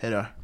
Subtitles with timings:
[0.00, 0.35] hej då.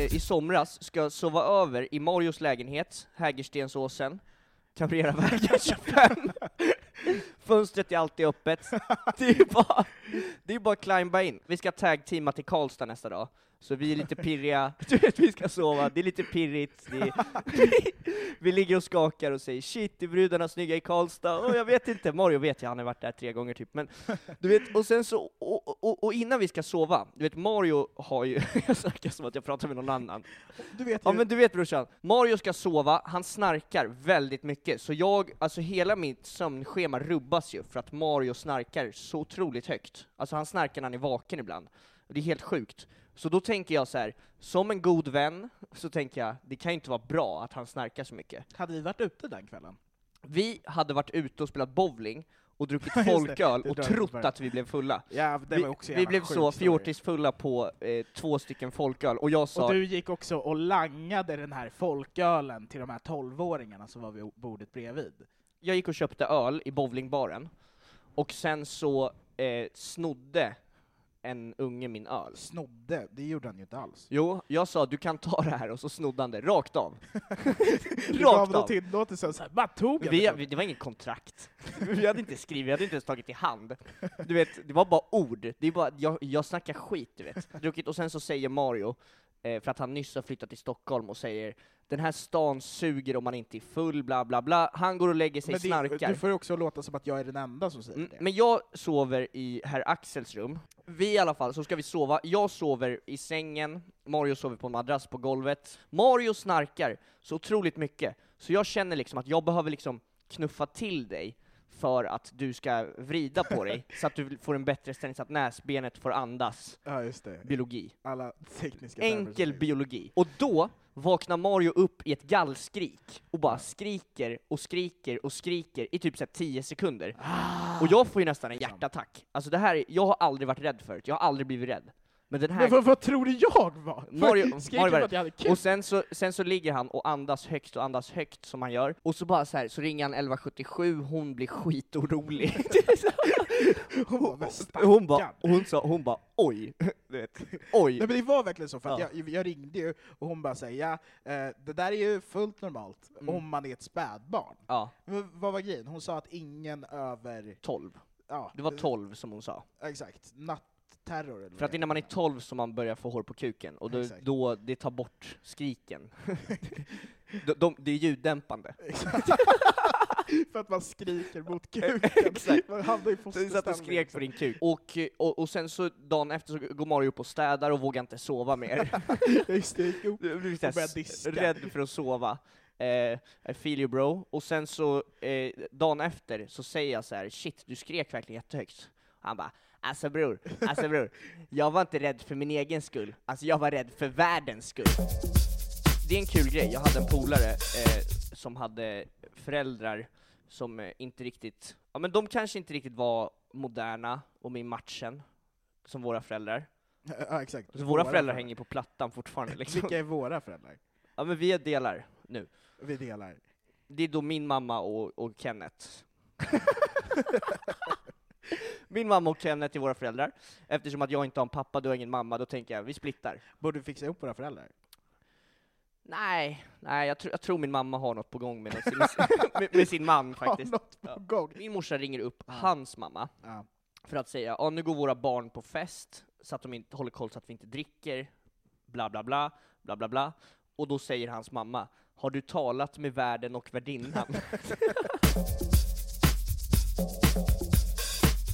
[0.00, 4.20] Eh, i somras ska sova över i Marios lägenhet, Hägerstensåsen,
[4.76, 6.32] Kamreravägen 25.
[7.38, 8.60] Fönstret är alltid öppet.
[9.18, 9.84] Det är bara,
[10.44, 11.40] det är bara att climba in.
[11.46, 13.28] Vi ska tag-teama till Karlstad nästa dag,
[13.60, 14.72] så vi är lite pirriga.
[14.88, 16.88] Du vet, vi ska sova, det är lite pirrigt.
[16.92, 17.12] Är,
[18.38, 21.38] vi ligger och skakar och säger shit, är brudarna snygga i Karlstad?
[21.38, 23.74] Och jag vet inte, Mario vet jag, han har varit där tre gånger typ.
[23.74, 23.88] Men
[24.38, 27.88] du vet, och sen så, och, och, och innan vi ska sova, du vet Mario
[27.96, 30.22] har ju, jag snackar som att jag pratar med någon annan.
[30.78, 34.80] Du vet Ja ju, men du vet brorsan, Mario ska sova, han snarkar väldigt mycket,
[34.80, 40.06] så jag, alltså hela mitt sömnschema rubbas ju för att Mario snarkar så otroligt högt.
[40.16, 41.68] Alltså han snarkar när han är vaken ibland.
[42.08, 42.86] Det är helt sjukt.
[43.14, 46.72] Så då tänker jag så här, som en god vän, så tänker jag, det kan
[46.72, 48.56] ju inte vara bra att han snarkar så mycket.
[48.56, 49.76] hade vi varit ute den kvällen?
[50.22, 52.26] Vi hade varit ute och spelat bowling
[52.60, 55.02] och druckit folköl och trott att vi blev fulla.
[55.08, 59.74] Ja, Vi, vi blev så fjortisfulla på eh, två stycken folköl, och jag sa Och
[59.74, 64.30] du gick också och langade den här folkölen till de här tolvåringarna som var vid
[64.34, 65.12] bordet bredvid.
[65.60, 67.48] jag gick och köpte öl i bowlingbaren,
[68.14, 70.56] och sen så eh, snodde
[71.22, 72.36] en unge min öl.
[72.36, 74.06] Snodde, det gjorde han ju inte alls.
[74.10, 76.98] Jo, jag sa du kan ta det här, och så snodde han det, rakt av.
[78.08, 78.66] Du rakt av.
[78.66, 80.32] tillåtelse och så här, bara tog jag Vi, det.
[80.32, 81.50] vi, det var inget kontrakt.
[81.80, 83.76] Vi hade inte skrivit, vi hade inte ens tagit i hand.
[84.26, 85.52] Du vet, det var bara ord.
[85.58, 87.52] Det är bara, jag, jag snackar skit, du vet.
[87.62, 88.94] Druckit, och sen så säger Mario,
[89.42, 91.54] eh, för att han nyss har flyttat till Stockholm, och säger
[91.90, 94.70] den här stan suger om man inte är full, bla bla bla.
[94.74, 96.08] Han går och lägger sig, Men det, snarkar.
[96.08, 98.16] du får ju också låta som att jag är den enda som säger Mm, det.
[98.20, 100.58] Men jag sover i herr Axels rum.
[100.86, 102.20] Vi i alla fall, så ska vi sova.
[102.22, 105.78] Jag sover i sängen, Mario sover på en madrass på golvet.
[105.90, 111.08] Mario snarkar så otroligt mycket, så jag känner liksom att jag behöver liksom knuffa till
[111.08, 111.36] dig
[111.80, 115.22] för att du ska vrida på dig, så att du får en bättre ställning, så
[115.22, 116.78] att näsbenet får andas.
[116.84, 117.40] Ja, just det.
[117.44, 117.90] Biologi.
[118.02, 120.10] Alla tekniska Enkel biologi.
[120.14, 125.86] Och då vaknar Mario upp i ett gallskrik, och bara skriker och skriker och skriker
[125.92, 127.16] i typ så här 10 sekunder.
[127.80, 129.26] Och jag får ju nästan en hjärtattack.
[129.32, 131.90] Alltså det här, är- jag har aldrig varit rädd förut, jag har aldrig blivit rädd.
[132.32, 132.60] Men den här...
[132.60, 134.04] Men vad, vad tror du jag var?
[134.10, 135.50] Mario, Skrek Mario var att jag hade kul?
[135.50, 138.72] Och sen så, sen så ligger han och andas högt och andas högt som han
[138.72, 142.56] gör, och så bara så här, så ringer han 1177, hon blir skitorolig.
[144.06, 146.72] Hon bara, "Men hon bara, stackarn." hon sa, hon bara oj,
[147.08, 147.38] du vet,
[147.72, 147.98] oj.
[147.98, 149.06] Nej men det var verkligen så, för att Ja.
[149.12, 150.92] jag, jag ringde ju och hon bara säger ja,
[151.32, 153.34] eh, det där är ju fullt normalt Mm.
[153.34, 154.56] om man är ett spädbarn.
[154.66, 155.86] Ja, Men vad var grejen?
[155.86, 157.90] Hon sa att ingen över, 12.
[158.28, 159.64] ja, Det var 12 som hon sa.
[159.82, 160.32] exakt,
[161.08, 163.34] nattterror eller För att innan man är det 12 så man börjar få hår på
[163.34, 166.10] kuken, och då, då det tar bort skriken.
[167.46, 168.74] de, de, det är ljuddämpande.
[170.52, 172.10] För att man skriker mot kuken.
[172.14, 172.68] Exakt.
[172.68, 173.84] Man hamnar i Så vi satt och fosterställning.
[173.86, 174.56] skrek på din kuk.
[174.60, 178.00] Och, och, och sen så dagen efter så går Mario upp och städar och vågar
[178.00, 179.02] inte sova mer.
[179.48, 180.20] Just det, gick upp.
[180.20, 181.30] Du Och såhär diska.
[181.30, 182.38] rädd för att sova.
[182.78, 183.18] Eh,
[183.50, 184.26] I feel you bro.
[184.30, 188.38] Och sen så, eh, dagen efter, så säger jag så här: shit, du skrek verkligen
[188.38, 188.90] jättehögt.
[189.20, 191.10] Han bara, alltså bror, alltså bror,
[191.48, 194.86] jag var inte rädd för min egen skull, alltså jag var rädd för världens skull.
[196.08, 200.08] Det är en kul grej, jag hade en polare eh, som hade föräldrar
[200.48, 204.64] som eh, inte riktigt, ja men de kanske inte riktigt var moderna och med i
[204.64, 205.22] matchen,
[205.84, 206.66] som våra föräldrar.
[207.02, 207.78] Ja, exakt.
[207.78, 209.80] Så våra föräldrar hänger på plattan fortfarande liksom.
[209.80, 210.78] Vilka är våra föräldrar?
[211.16, 212.46] Ja men vi är delar nu.
[212.82, 213.36] Vi delar.
[213.86, 215.86] Det är då min mamma och, och Kenneth.
[218.88, 220.32] min mamma och Kenneth är våra föräldrar.
[220.68, 222.94] Eftersom att jag inte har en pappa, du har ingen mamma, då tänker jag vi
[222.94, 223.42] splittar.
[223.58, 224.68] Borde vi fixa ihop våra föräldrar?
[226.02, 229.18] Nej, nej jag, tr jag tror min mamma har något på gång med, något,
[229.60, 230.74] med, med, sin man faktiskt.
[231.00, 231.48] Ja.
[231.54, 232.52] Min morsa ringer upp Ja.
[232.52, 233.64] hans mamma Ja.
[234.04, 237.10] för att säga ja nu går våra barn på fest, så att de inte håller
[237.10, 238.30] koll så att vi inte dricker,
[238.86, 239.50] bla bla bla,
[239.82, 240.32] bla bla bla.
[240.76, 244.26] Och då säger hans mamma, har du talat med värden och värdinnan?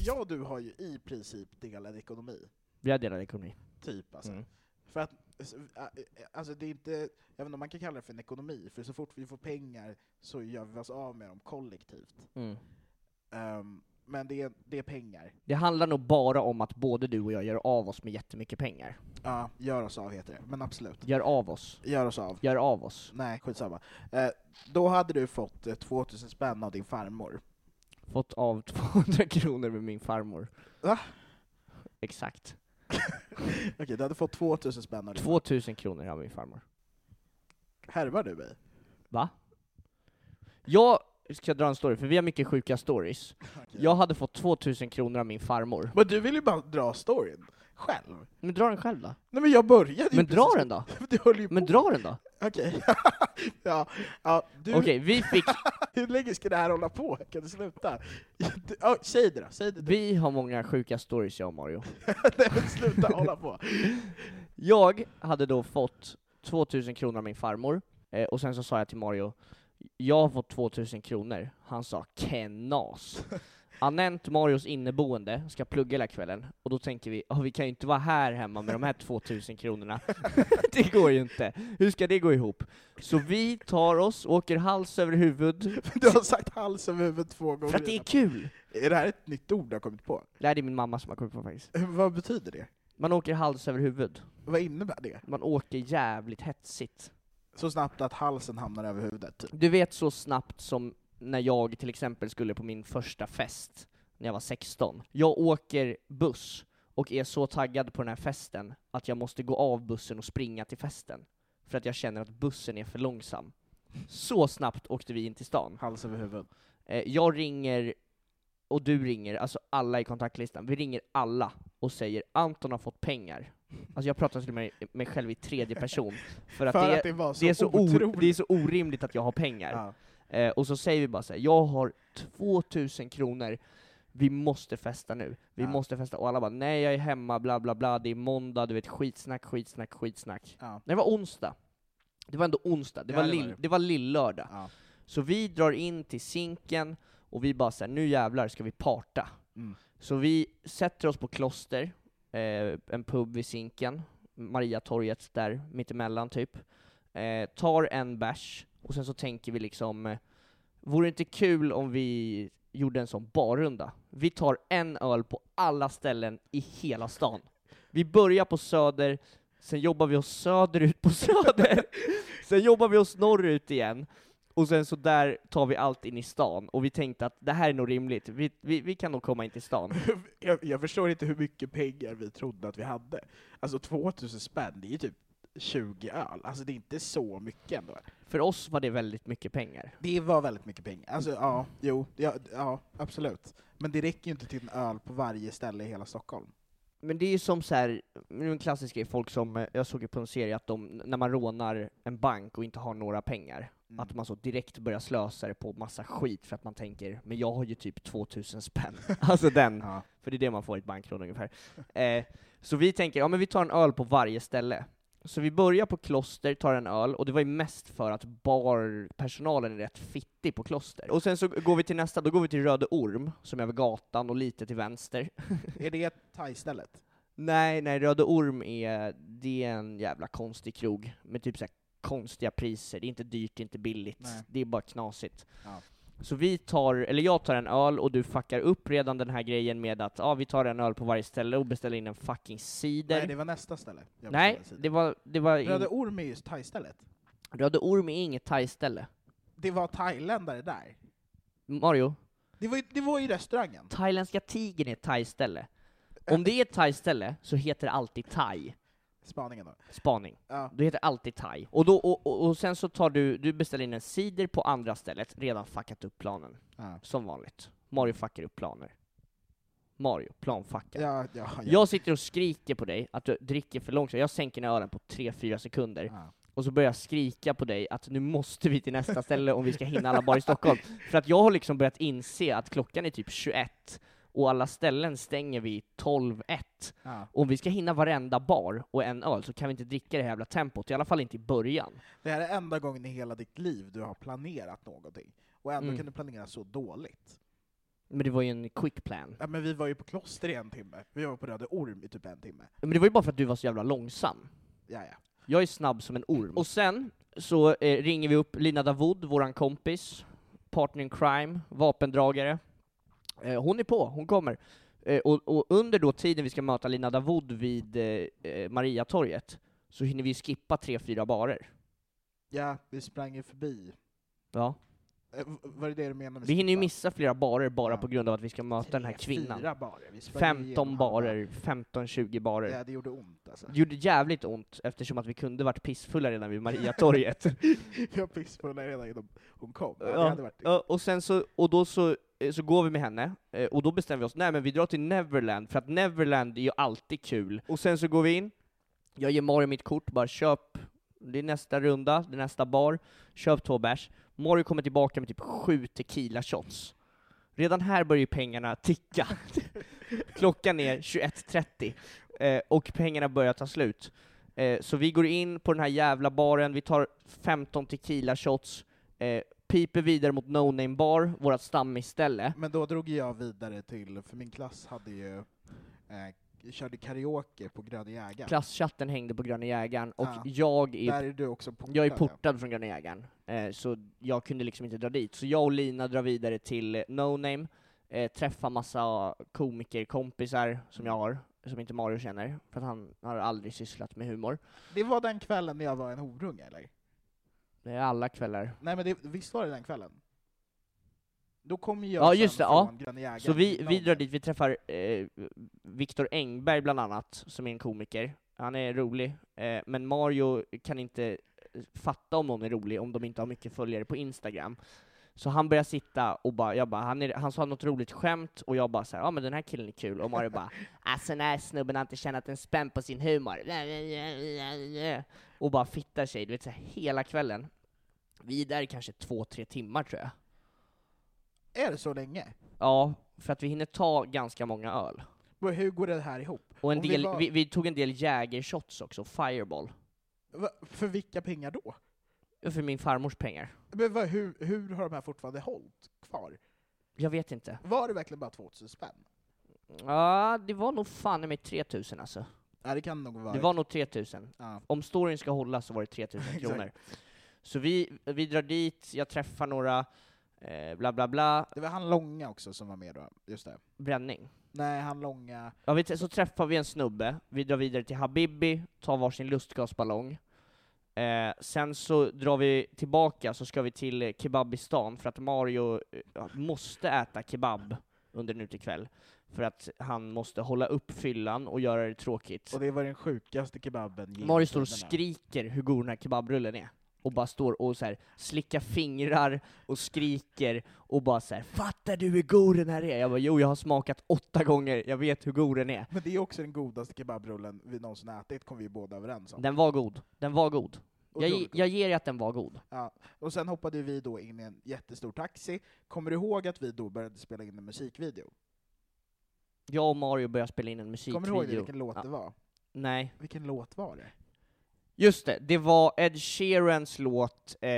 [0.07, 2.39] Jag och du har ju i princip delad ekonomi.
[2.81, 3.57] vi har delad ekonomi.
[3.81, 4.33] Typ alltså.
[4.33, 4.45] Mm.
[4.93, 5.11] För att,
[6.33, 6.99] alltså, det är inte, jag
[7.37, 9.37] vet inte om man kan kalla det för en ekonomi, för så fort vi får
[9.37, 12.17] pengar så gör vi oss av med dem kollektivt.
[12.35, 12.57] Mm.
[13.31, 15.33] Ehm, men det är, det är pengar.
[15.45, 18.59] Det handlar nog bara om att både du och jag gör av oss med jättemycket
[18.59, 18.99] pengar.
[19.23, 20.41] Ja, gör oss av heter det.
[20.47, 21.09] Men absolut.
[21.09, 21.81] Gör av oss.
[21.85, 22.39] Gör oss av.
[22.43, 23.13] Gör av oss.
[23.15, 23.81] Nej, skitsamma.
[24.13, 24.29] Eh,
[24.73, 27.41] då hade du fått eh, 2000 spänn av din farmor.
[28.13, 30.49] Fått av 200 kronor med min farmor.
[30.81, 30.99] Va?
[32.01, 32.57] Exakt.
[33.79, 36.61] Okej, du hade fått 2000 spänn av din 2000 kronor av min farmor.
[37.89, 38.55] Härvar du mig?
[39.09, 39.29] Va?
[40.65, 40.99] Jag
[41.31, 43.35] ska dra en story, för vi har mycket sjuka stories.
[43.73, 45.91] Jag hade fått 2000 kronor av min farmor.
[45.95, 47.47] Men du vill ju bara dra storyn.
[47.75, 48.27] Själv.
[48.41, 49.15] Men dra den själv då.
[49.31, 50.85] Nej men jag började ju Men dra precis- den då.
[51.11, 51.73] Du höll ju Men på.
[51.73, 52.17] dra den då.
[52.41, 52.83] Okej.
[53.63, 53.87] ja,
[54.23, 55.45] ja, du, Okej, vi fick,
[55.93, 57.19] hur länge ska det här hålla på?
[57.31, 57.99] Kan du sluta?
[58.37, 59.81] Du, ja, säg det då, säg det.
[59.83, 61.83] vi har många sjuka stories jag och Mario.
[62.39, 63.59] Nej men sluta hålla på.
[64.55, 68.89] Jag hade då fått 2000 kronor av min farmor, eh, och sen så sa jag
[68.89, 69.33] till Mario,
[69.97, 71.51] jag har fått 2000 kronor.
[71.63, 73.25] Han sa kenas.
[73.79, 77.69] Anent, Marios inneboende, ska plugga hela kvällen, och då tänker vi, "Ja, vi kan ju
[77.69, 80.01] inte vara här hemma med de här 2000 kronorna.
[80.73, 81.53] det går ju inte.
[81.79, 82.65] Hur ska det gå ihop?
[83.01, 87.57] Så vi tar oss, åker hals över huvud, Du har sagt hals över huvud två
[87.57, 87.69] gånger.
[87.69, 88.49] för att det är kul!
[88.73, 90.23] är det här ett nytt ord du har kommit på?
[90.39, 91.71] Det här är min mamma som har kommit på faktiskt.
[91.89, 92.67] Vad betyder det?
[92.97, 94.23] Man åker hals över huvud.
[94.45, 95.21] Vad innebär det?
[95.27, 97.11] Man åker jävligt hetsigt.
[97.57, 99.39] Så snabbt att halsen hamnar över huvudet?
[99.39, 99.51] Typ.
[99.53, 104.27] Du vet så snabbt som när jag till exempel skulle på min första fest, när
[104.29, 105.03] jag var 16.
[105.13, 106.65] Jag åker buss
[106.95, 110.25] och är så taggad på den här festen att jag måste gå av bussen och
[110.25, 111.25] springa till festen.
[111.67, 113.53] För att jag känner att bussen är för långsam.
[114.09, 115.79] Så snabbt åkte vi in till stan.
[115.81, 116.47] Hals över huvud.
[116.87, 117.95] Eh, jag ringer,
[118.69, 123.01] och du ringer, alltså alla i kontaktlistan, vi ringer alla och säger Anton har fått
[123.01, 123.53] pengar.
[123.95, 126.15] Alltså jag pratar till mig, mig själv i tredje person,
[126.47, 128.21] för att, För det, att det så det, är så otroligt.
[128.21, 129.73] det är så orimligt att jag har pengar.
[129.73, 129.95] Ja.
[130.29, 131.93] Eh, och så säger vi bara så här, jag har
[132.37, 133.59] 2000 kronor,
[134.13, 135.69] vi måste festa nu, vi Ja.
[135.69, 138.67] måste festa, och alla bara nej jag är hemma, bla bla bla, det är måndag,
[138.67, 140.57] du vet skitsnack, skitsnack, skitsnack.
[140.61, 140.73] Ja.
[140.73, 141.55] Nej, Det var onsdag.
[142.27, 143.57] Det var ändå onsdag, det Ja, var, det var lill, det.
[143.59, 144.49] det var lill-lördag.
[144.51, 144.69] Ja.
[145.07, 146.97] Så vi drar in till Zinken,
[147.31, 149.29] och vi bara såhär, nu jävlar ska vi parta.
[149.57, 149.75] Mm.
[149.99, 151.93] Så vi sätter oss på Kloster,
[152.33, 154.03] eh, en pub vid Zinken,
[154.35, 156.59] Mariatorget där, mittemellan typ.
[157.13, 160.19] Eh, tar en bärs, och sen så tänker vi liksom, eh,
[160.81, 163.93] vore det inte kul om vi gjorde en sån barrunda?
[164.11, 167.41] Vi tar en öl på alla ställen i hela stan.
[167.91, 169.19] Vi börjar på Söder,
[169.61, 171.83] sen jobbar vi oss söderut på Söder,
[172.45, 174.07] sen jobbar vi oss norrut igen,
[174.55, 177.53] Och sen så där tar vi allt in i stan, och vi tänkte att det
[177.53, 179.93] här är nog rimligt, vi, vi, vi kan nog komma in till stan.
[180.41, 183.21] jag, jag förstår inte hur mycket pengar vi trodde att vi hade.
[183.61, 185.15] Alltså 2000 spänn, det är ju typ
[185.59, 186.41] 20 öl.
[186.45, 187.99] Alltså det är inte så mycket ändå.
[188.29, 189.95] För oss var det väldigt mycket pengar.
[189.99, 191.05] Det var väldigt mycket pengar.
[191.09, 193.55] Alltså ja, jo, ja, ja absolut.
[193.79, 196.47] Men det räcker ju inte till en öl på varje ställe i hela Stockholm.
[197.01, 200.03] Men det är ju som så här, en klassisk grej, folk som, eh, jag såg
[200.03, 203.23] ju på en serie att de, när man rånar en bank och inte har några
[203.23, 204.01] pengar, Mm.
[204.01, 207.39] att man så direkt börjar slösa det på massa skit för att man tänker, men
[207.39, 208.95] jag har ju typ 2000 spänn.
[209.21, 210.03] alltså den, Ja.
[210.23, 211.51] för det är det man får i ett bankrån ungefär.
[211.95, 212.25] Eh,
[212.61, 214.85] så vi tänker, ja men vi tar en öl på varje ställe.
[215.27, 218.25] Så vi börjar på Kloster, tar en öl, och det var ju mest för att
[218.25, 221.11] barpersonalen är rätt fittig på Kloster.
[221.11, 223.63] Och sen så går vi till nästa, då går vi till Röde Orm, som är
[223.63, 225.31] över gatan och lite till vänster.
[225.81, 227.03] Är det thai-stället?
[227.35, 231.71] Nej, nej, Röde Orm är, det är en jävla konstig krog med typ så här
[232.01, 233.01] konstiga priser.
[233.01, 234.21] Det är inte dyrt, det är inte billigt.
[234.21, 234.43] Nej.
[234.49, 235.47] Det är bara knasigt.
[235.65, 235.83] Ja.
[236.21, 239.43] Så vi tar, eller jag tar en öl och du fuckar upp redan den här
[239.43, 242.15] grejen med att ja, vi tar en öl på varje ställe och beställer in en
[242.15, 243.19] fucking cider.
[243.19, 244.01] Nej, det var nästa ställe.
[244.21, 246.97] Nej, det var, det var in, Röde Orm är ju thai-stället.
[247.51, 249.07] Röde Orm är inget thai-ställe.
[249.55, 250.97] Det var thailändare där.
[251.67, 252.15] Mario,
[252.59, 253.89] Det var, ju- det var ju restaurangen.
[253.89, 255.67] thailändska tigern är ett thai-ställe.
[256.31, 258.75] Om det är ett thai-ställe så heter det alltid thai.
[259.27, 259.75] Spaningen då.
[259.91, 260.37] Spaning.
[260.49, 260.71] Ja.
[260.75, 261.67] Du heter alltid thai.
[261.71, 264.61] Och, då, och, och, och sen så tar du, du beställer in en cider på
[264.61, 266.57] andra stället, redan fuckat upp planen.
[266.77, 266.99] Ja.
[267.03, 267.71] Som vanligt.
[267.89, 268.95] Mario fuckar upp planer.
[269.97, 271.03] Mario, planfuckar.
[271.03, 271.63] Ja, ja, ja.
[271.65, 274.89] Jag sitter och skriker på dig att du dricker för långsamt, jag sänker ner ölen
[274.89, 276.13] på 3-4 sekunder,
[276.55, 279.65] och så börjar jag skrika på dig att nu måste vi till nästa ställe om
[279.65, 280.79] vi ska hinna alla bar i Stockholm.
[281.11, 284.01] För att jag har liksom börjat inse att klockan är typ 21,
[284.37, 286.43] och alla ställen stänger vid 12-1.
[287.03, 287.27] Ja.
[287.33, 290.23] Om vi ska hinna varenda bar och en öl så kan vi inte dricka det
[290.23, 292.01] här jävla tempot, i alla fall inte i början.
[292.23, 295.33] Det här är enda gången i hela ditt liv du har planerat någonting.
[295.51, 295.97] Och ändå Mm.
[295.97, 297.41] kan du planera så dåligt.
[298.09, 299.37] Men det var ju en quick plan.
[299.41, 300.97] Ja, men vi var ju på kloster i en timme.
[301.13, 302.65] Vi var på Röde Orm i typ en timme.
[302.81, 304.49] Men det var ju bara för att du var så jävla långsam.
[304.87, 305.17] Ja, ja.
[305.47, 306.57] Jag är snabb som en orm.
[306.57, 310.25] Och sen så eh, ringer vi upp Lina Davoud, våran kompis,
[310.71, 312.59] partner in crime, vapendragare.
[313.43, 314.57] Eh, hon är på, hon kommer.
[315.03, 318.03] Eh, och, och under då tiden vi ska möta Lina Davoud vid eh,
[318.53, 321.71] eh, Mariatorget, så hinner vi skippa tre, fyra barer.
[322.51, 323.93] Ja, vi sprang ju förbi.
[324.53, 324.75] Ja.
[325.37, 327.99] Eh, Var det det du menade med Vi hinner ju missa flera barer bara Ja.
[328.01, 329.59] på grund av att vi ska möta den här Tre, kvinnan.
[329.59, 330.11] Fyra barer.
[330.13, 332.69] Vi sprang ju 15 igenom barer, 15-20 barer.
[332.71, 333.67] Ja, det gjorde ont alltså.
[333.67, 337.47] Det gjorde jävligt ont eftersom att vi kunde varit pissfulla redan vid Mariatorget.
[338.15, 339.97] Vi var pissfulla redan innan hon kom.
[340.01, 342.17] Ja, Ja, och sen så, och då så,
[342.53, 344.87] så går vi med henne, eh, och då bestämmer vi oss, nej men vi drar
[344.87, 347.61] till Neverland, för att Neverland är ju alltid kul.
[347.69, 348.51] Och sen så går vi in,
[349.15, 350.79] jag ger Mario mitt kort, bara köp,
[351.21, 352.99] det är nästa runda, det är nästa bar,
[353.35, 354.11] köp två bärs.
[354.35, 356.95] Mario kommer tillbaka med typ sju tequila shots.
[357.55, 359.29] Redan här börjar ju pengarna ticka.
[360.35, 361.93] Klockan är 21.30,
[362.41, 364.13] eh, och pengarna börjar ta slut.
[364.55, 367.07] Eh, så vi går in på den här jävla baren, vi tar
[367.43, 368.85] 15 tequila shots,
[369.19, 372.53] eh, piper vidare mot No Name Bar, vårt stammisställe.
[372.57, 377.83] Men då drog jag vidare till, för min klass hade ju, eh, körde karaoke på
[377.83, 378.49] Gröna Jägaren.
[378.49, 380.43] Klasschatten hängde på Gröna Jägaren, och Ja.
[380.45, 381.97] jag är, Där är du också portad.
[381.97, 382.17] jag är ja.
[382.17, 385.35] portad från Gröna Jägaren, eh, så jag kunde liksom inte dra dit.
[385.35, 387.67] Så jag och Lina drar vidare till eh, No Name,
[388.09, 393.37] eh, träffar massa komikerkompisar som jag har, som inte Mario känner, för att han har
[393.37, 394.59] aldrig sysslat med humor.
[394.95, 396.89] Det var den kvällen när jag var en horunge, eller?
[397.87, 398.73] Det är alla kvällar.
[398.81, 400.11] Nej men det, visst var det den kvällen?
[401.63, 402.93] Då kom ju jag Ja, just det, ja.
[403.05, 405.27] från Jägaren Så vi, vi drar dit, vi träffar eh,
[405.83, 408.35] Viktor Engberg bland annat, som är en komiker.
[408.57, 411.39] Han är rolig, eh, men Mario kan inte
[411.95, 414.77] fatta om någon är rolig om de inte har mycket följare på Instagram.
[415.39, 418.61] Så han börjar sitta och bara, jag bara, han, är, han sa något roligt skämt,
[418.61, 420.71] och jag bara såhär, ja men den här killen är kul, och Mario bara,
[421.03, 423.57] alltså den här snubben har inte tjänat en spänn på sin humor.
[425.59, 427.67] Och bara fittar sig, du vet så här, hela kvällen.
[428.43, 430.31] Vi är där i kanske två, tre timmar tror jag.
[431.87, 432.47] Är det så länge?
[432.79, 435.23] Ja, för att vi hinner ta ganska många öl.
[435.59, 436.75] Men Hur går det här ihop?
[436.81, 439.91] Och en Om vi del, var- vi, vi tog en del Jägershots också, Fireball.
[440.53, 441.95] Va, för vilka pengar då?
[442.63, 443.75] För min farmors pengar.
[443.93, 446.59] Men va, hur, hur har de här fortfarande hållit kvar?
[447.17, 447.79] Jag vet inte.
[447.85, 449.25] Var det verkligen bara 2000 spänn?
[450.07, 452.45] Ja, det var nog fan mig 3000 alltså.
[452.83, 453.53] Ja, det kan nog vara.
[453.55, 454.53] Det var nog 3000.
[454.59, 454.81] Ja.
[454.87, 456.61] Om storyn ska hålla så var det 3000 Exakt.
[456.67, 456.93] kronor.
[457.63, 460.05] Så vi, vi drar dit, jag träffar några,
[460.61, 463.79] eh, bla bla bla, Det var han långa också som var med då, just det.
[463.97, 464.49] bränning.
[464.73, 465.73] Nej, han långa...
[465.85, 470.39] Ja, vi, så träffar vi en snubbe, vi drar vidare till Habibi, tar varsin lustgasballong.
[471.17, 476.01] Eh, sen så drar vi tillbaka, så ska vi till eh, Kebabistan, för att Mario
[476.13, 477.97] eh, måste äta kebab
[478.33, 479.09] under nu till kväll
[479.49, 482.73] för att han måste hålla upp fyllan och göra det tråkigt.
[482.75, 486.75] Och det var den sjukaste kebaben Mario står och skriker hur god den här kebabrullen
[486.75, 486.89] är.
[487.23, 492.17] Och bara står och så här slickar fingrar och skriker och bara så här Fattar
[492.17, 493.19] du hur god den här är?
[493.19, 496.07] Jag bara jo, jag har smakat åtta gånger, jag vet hur god den är.
[496.11, 499.63] Men det är också den godaste kebabrullen vi någonsin ätit, kom vi båda överens om.
[499.63, 501.01] Den var god, den var god.
[501.39, 502.81] Jag, jag ger dig att den var god.
[502.89, 503.11] Ja.
[503.39, 505.81] Och sen hoppade vi då in i en jättestor taxi.
[506.09, 508.51] Kommer du ihåg att vi då började spela in en musikvideo?
[509.87, 511.43] Jag och Mario började spela in en Kommer musikvideo.
[511.45, 512.23] du ihåg det, vilken låt Ja.
[512.23, 512.53] det var?
[512.93, 513.33] Nej.
[513.39, 514.27] Vilken låt var det?
[515.19, 517.91] Just det, det var Ed Sheerans låt, eh,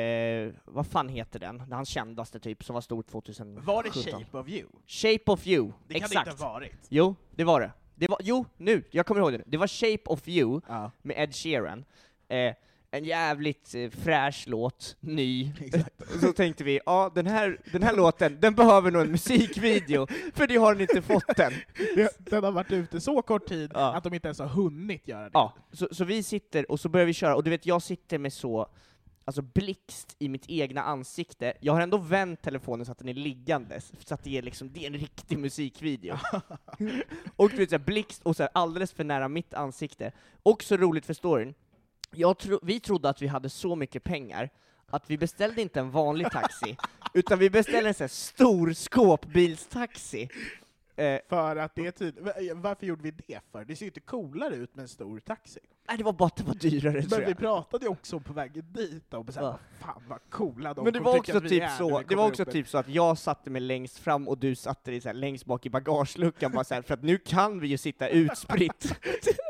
[0.64, 1.60] vad fan heter den?
[1.60, 3.64] Hans kändaste typ, som var stor 2017.
[3.64, 4.68] Var det Shape of You?
[4.86, 6.24] Shape of You, Det kan exakt.
[6.26, 6.72] det inte ha varit.
[6.88, 7.72] Jo, det var det.
[7.94, 9.42] det var, jo, nu, jag kommer ihåg det.
[9.46, 10.90] Det var Shape of You Ja.
[11.02, 11.84] med Ed Sheeran.
[12.28, 12.54] Eh,
[12.90, 15.52] en jävligt eh, fräsch låt, ny.
[15.98, 20.06] Och så tänkte vi, ja den här, den här låten, den behöver nog en musikvideo,
[20.34, 21.52] för det har den inte fått än.
[21.94, 23.94] Det, den har varit ute så kort tid Ja.
[23.94, 25.30] att de inte ens har hunnit göra det.
[25.34, 28.18] Ja, så, så vi sitter och så börjar vi köra, och du vet jag sitter
[28.18, 28.68] med så
[29.24, 31.52] alltså blixt i mitt egna ansikte.
[31.60, 34.72] Jag har ändå vänt telefonen så att den är liggandes, så att det är liksom,
[34.72, 36.16] det är en riktig musikvideo.
[37.36, 40.12] och du vet såhär, blixt och så här, alldeles för nära mitt ansikte.
[40.42, 41.54] Också roligt för storyn,
[42.38, 44.50] tro, vi trodde att vi hade så mycket pengar
[44.90, 46.76] att vi beställde inte en vanlig taxi,
[47.14, 50.28] utan vi beställde en sån här stor skåpbilstaxi.
[50.96, 52.24] Eh, För att det är tydligt.
[52.54, 53.64] Varför gjorde vi det för?
[53.64, 55.60] Det ser ju inte coolare ut med en stor taxi.
[55.88, 58.64] nej, det var bara att det var dyrare Men vi pratade ju också på vägen
[58.72, 59.58] dit och så här, Ja.
[59.80, 62.68] fan vad coola de Men det var också typ så, det var också upp typ
[62.68, 65.66] så att jag satte mig längst fram och du satte dig så här längst bak
[65.66, 68.94] i bagageluckan bara så här, för att nu kan vi ju sitta utspritt.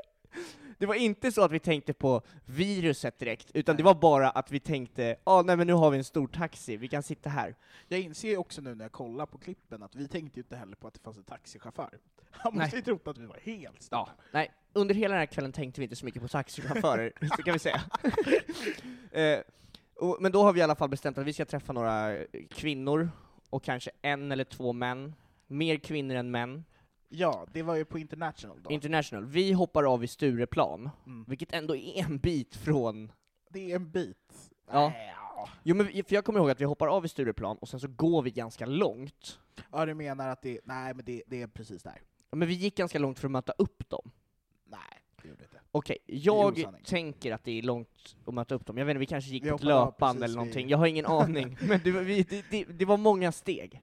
[0.78, 4.50] Det var inte så att vi tänkte på viruset direkt, utan det var bara att
[4.50, 7.54] vi tänkte, ja nej men nu har vi en stor taxi, vi kan sitta här.
[7.88, 10.76] Jag inser också nu när jag kollar på klippen att vi tänkte ju inte heller
[10.76, 11.98] på att det fanns en taxichaufför.
[12.30, 12.76] Han måste Nej.
[12.76, 14.12] ju trott att vi var helt störda.
[14.32, 17.52] Nej, under hela den här kvällen tänkte vi inte så mycket på taxichaufförer, så kan
[17.52, 17.80] vi säga.
[19.22, 19.40] eh,
[19.94, 22.16] och, men då har vi i alla fall bestämt att vi ska träffa några
[22.50, 23.10] kvinnor,
[23.50, 25.14] och kanske en eller två män.
[25.46, 26.64] Mer kvinnor än män.
[27.08, 28.70] Ja, det var ju på International då.
[28.70, 29.24] International.
[29.24, 31.24] Vi hoppar av i Stureplan, Mm.
[31.28, 33.12] vilket ändå är en bit från...
[33.50, 34.32] Det är en bit.
[34.70, 34.92] Ja.
[35.36, 35.48] Ja.
[35.62, 37.80] Jo men vi- för jag kommer ihåg att vi hoppar av i Stureplan, och sen
[37.80, 39.38] så går vi ganska långt.
[39.72, 42.02] Ja, du menar att det, nej men det, det är precis där.
[42.30, 44.10] Men vi gick ganska långt för att möta upp dem.
[44.66, 44.78] Nej,
[45.22, 45.60] det gjorde det inte.
[45.70, 48.78] Okej, är jag tänker att det är långt att möta upp dem.
[48.78, 50.64] Jag vet inte, vi kanske gick Vi på ett löpband eller någonting.
[50.66, 51.58] vid- Jag har ingen aning.
[51.60, 53.82] Men det, vi, det, det, det var många steg.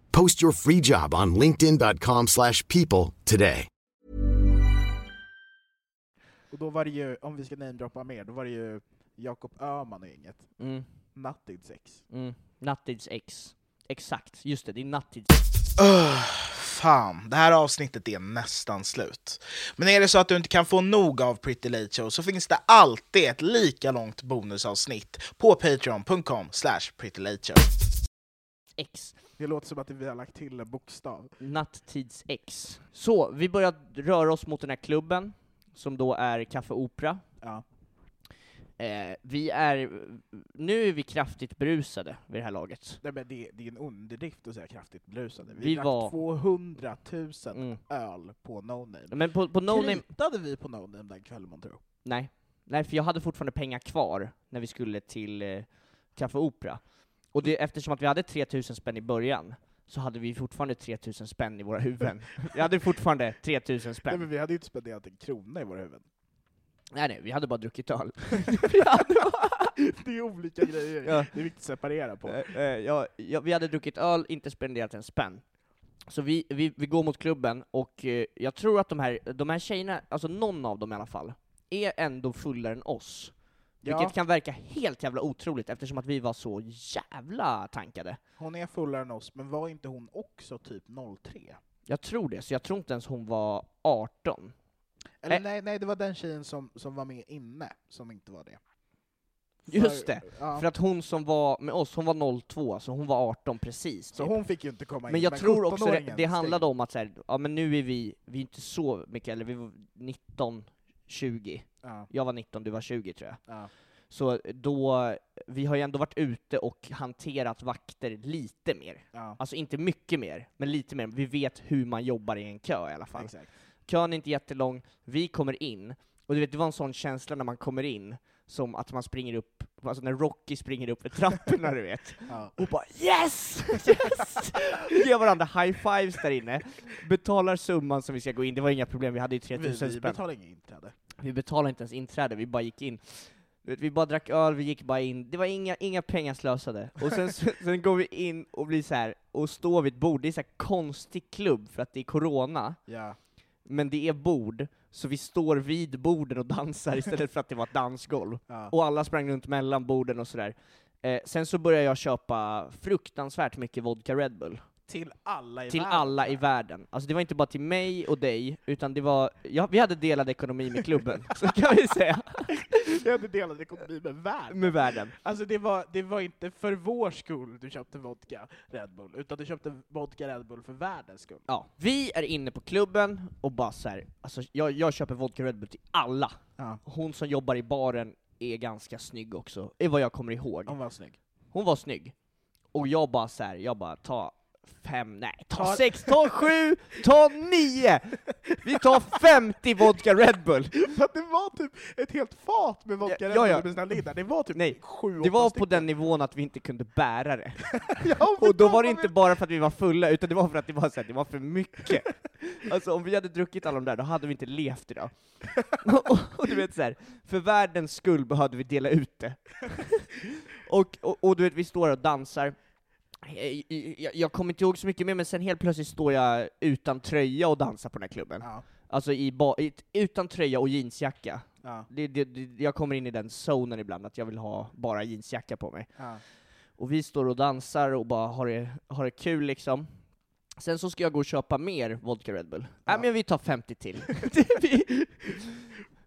[0.11, 3.67] Post your free job on linkedin.com/people slash people today.
[6.51, 8.79] Och då var det ju, om vi ska namedroppa mer, då var det ju
[9.15, 10.35] Jakob Öhman och gänget.
[10.59, 11.81] Mm, Nattid sex.
[12.13, 12.33] mm.
[12.59, 13.55] Nattids X.
[13.89, 15.27] Exakt, just det, det är Nattids
[15.81, 16.23] Öh,
[16.55, 19.43] fan, det här avsnittet är nästan slut.
[19.75, 22.23] Men är det så att du inte kan få nog av Pretty Late Show så
[22.23, 27.57] finns det alltid ett lika långt bonusavsnitt på patreon.com slash prettylateshow.
[28.75, 29.15] X.
[29.41, 31.29] Det låter som att vi har lagt till en bokstav.
[31.37, 32.79] Nattids X.
[32.91, 35.33] Så, vi börjar röra oss mot den här klubben,
[35.73, 37.19] som då är Café Opera.
[37.41, 37.63] Ja.
[38.77, 39.89] Eh, vi är,
[40.53, 42.99] nu är vi kraftigt berusade vid det här laget.
[43.01, 45.53] Nej, men det, det är en underdrift att säga kraftigt berusade.
[45.53, 47.77] Vi, Vi drack var- 200 000 Mm.
[47.89, 48.99] öl på No Name.
[49.11, 51.77] Men på, på No Name, Kritade vi på No Name den kvällen man tror?
[52.03, 52.29] nej.
[52.63, 55.63] Nej, för jag hade fortfarande pengar kvar när vi skulle till eh,
[56.15, 56.79] Café Opera.
[57.31, 59.55] Och det, eftersom att vi hade 3000 spänn i början,
[59.87, 62.21] så hade vi fortfarande 3000 spänn i våra huvuden.
[62.55, 64.19] Jag hade fortfarande 3000 Nej, spänn.
[64.19, 66.01] men vi hade ju inte spenderat en krona i våra huvuden.
[66.93, 68.11] Nej nej, vi hade bara druckit öl.
[70.05, 71.25] Det är olika grejer, Ja.
[71.33, 72.29] det är viktigt att separera på.
[72.29, 75.41] Eh, eh, ja, ja, vi hade druckit öl, inte spenderat en spänn.
[76.07, 79.49] Så vi, vi, vi går mot klubben, och eh, jag tror att de här, de
[79.49, 81.33] här tjejerna, alltså någon av dem i alla fall,
[81.69, 83.33] är ändå fullare än oss.
[83.81, 83.97] Ja.
[83.97, 88.17] Vilket kan verka helt jävla otroligt eftersom att vi var så jävla tankade.
[88.37, 90.83] Hon är fullare än oss, men var inte hon också typ
[91.23, 91.55] 03?
[91.85, 94.53] Jag tror det, så jag tror inte ens hon var 18.
[95.21, 95.41] Eller Eh.
[95.41, 98.57] nej, nej, det var den tjejen som, som var med inne, som inte var det.
[99.65, 100.59] Just För- det, Ja.
[100.59, 104.07] för att hon som var med oss, hon var 02, så hon var 18 precis.
[104.07, 104.27] Så typ.
[104.31, 105.11] hon fick ju inte komma in.
[105.11, 107.77] Men jag tror också det, 17-åringen det handlade om att så här, ja men nu
[107.77, 110.63] är vi, vi är inte så mycket, eller vi var 19,
[111.11, 111.63] 20.
[111.81, 113.55] Ja, Jag var 19, du var 20 tror jag.
[113.55, 113.69] ja.
[114.09, 115.15] Så då,
[115.47, 119.03] vi har ju ändå varit ute och hanterat vakter lite mer.
[119.11, 119.35] ja.
[119.39, 121.07] Alltså inte mycket mer, men lite mer.
[121.07, 123.25] Vi vet hur man jobbar i en kö i alla fall.
[123.25, 123.51] Exakt.
[123.87, 125.95] Kön är inte jättelång, vi kommer in,
[126.25, 129.03] och du vet, det var en sån känsla när man kommer in, som att man
[129.03, 132.15] springer upp, alltså när Rocky springer upp för trapporna du vet.
[132.29, 132.51] Ja.
[132.57, 133.63] Och bara yes!
[133.87, 134.51] Yes!
[135.05, 136.61] Ger varandra high-fives där inne,
[137.09, 139.47] betalar summan som vi ska gå in, det var inga problem, vi hade ju Vi,
[139.47, 140.01] 3000 vi spänn.
[140.11, 140.93] betalade inget inträde.
[141.23, 142.99] Vi betalade inte ens inträde, vi bara gick in.
[143.63, 146.89] Vi bara drack öl, vi gick bara in, det var inga, inga pengar slösade.
[147.01, 150.21] Och sen, sen går vi in och blir så här och står vid ett bord,
[150.21, 153.15] det är så här konstig klubb för att det är corona, Ja.
[153.63, 157.55] men det är bord, så vi står vid borden och dansar istället för att det
[157.55, 158.39] var ett dansgolv.
[158.47, 158.69] Ja.
[158.69, 160.55] Och alla sprang runt mellan borden och sådär.
[161.01, 164.61] Eh, sen så började jag köpa fruktansvärt mycket vodka Red Bull.
[164.87, 165.97] Till alla i Till världen.
[165.99, 166.87] alla i världen.
[166.89, 169.95] Alltså det var inte bara till mig och dig, utan det var, ja, vi hade
[169.95, 172.21] delad ekonomi med klubben, så kan vi säga.
[173.03, 174.59] Vi hade delad ekonomi med världen.
[174.59, 175.11] Med världen.
[175.23, 179.37] Alltså det var, det var inte för vår skull du köpte vodka Red Bull, utan
[179.37, 181.39] du köpte vodka Red Bull för världens skull.
[181.45, 185.45] Ja, vi är inne på klubben och bara så här, alltså jag, jag köper vodka
[185.45, 186.31] Red Bull till alla.
[186.55, 186.77] Ja.
[186.83, 190.65] Hon som jobbar i baren är ganska snygg också, är vad jag kommer ihåg.
[190.67, 191.19] Hon var snygg.
[191.51, 192.13] Hon var snygg.
[192.71, 194.31] Och jag bara så här, jag bara ta
[194.83, 197.99] fem, nej, ta sex, ta sju, ta nio!
[198.65, 200.63] Vi tar 50 vodka Red Bull!
[200.97, 203.57] För att det var typ ett helt fat med vodka Ja, Red ja, Bull ja.
[203.57, 204.13] du beställde in där.
[204.13, 207.37] Det var typ Nej, sju, Det var på den nivån att vi inte kunde bära
[207.37, 207.53] det.
[208.19, 210.47] Ja, Och då var det inte bara för att vi var fulla, utan det var
[210.47, 212.03] för att det var, så här, det var för mycket.
[212.71, 215.09] Alltså om vi hade druckit alla de där, då hade vi inte levt idag.
[215.85, 216.95] och, och du vet så här,
[217.25, 219.35] för världens skull behövde vi dela ut det.
[220.69, 222.53] och, och, och du vet, vi står och dansar.
[223.97, 226.99] Jag, jag, kommer inte ihåg så mycket mer, men sen helt plötsligt står jag utan
[226.99, 228.41] tröja och dansar på den här klubben.
[228.43, 229.55] Ja, Alltså i ba,
[229.93, 231.41] utan tröja och jeansjacka.
[231.61, 234.69] ja, Det, det, det, jag kommer in i den zonen ibland, att jag vill ha
[234.73, 235.87] bara jeansjacka på mig.
[235.97, 236.17] ja.
[236.75, 239.87] Och vi står och dansar och bara har det, har det kul liksom.
[240.57, 242.65] Sen så ska jag gå och köpa mer vodka Red Bull.
[242.85, 244.03] Nej men vi tar 50 till.
[244.61, 245.05] Vi,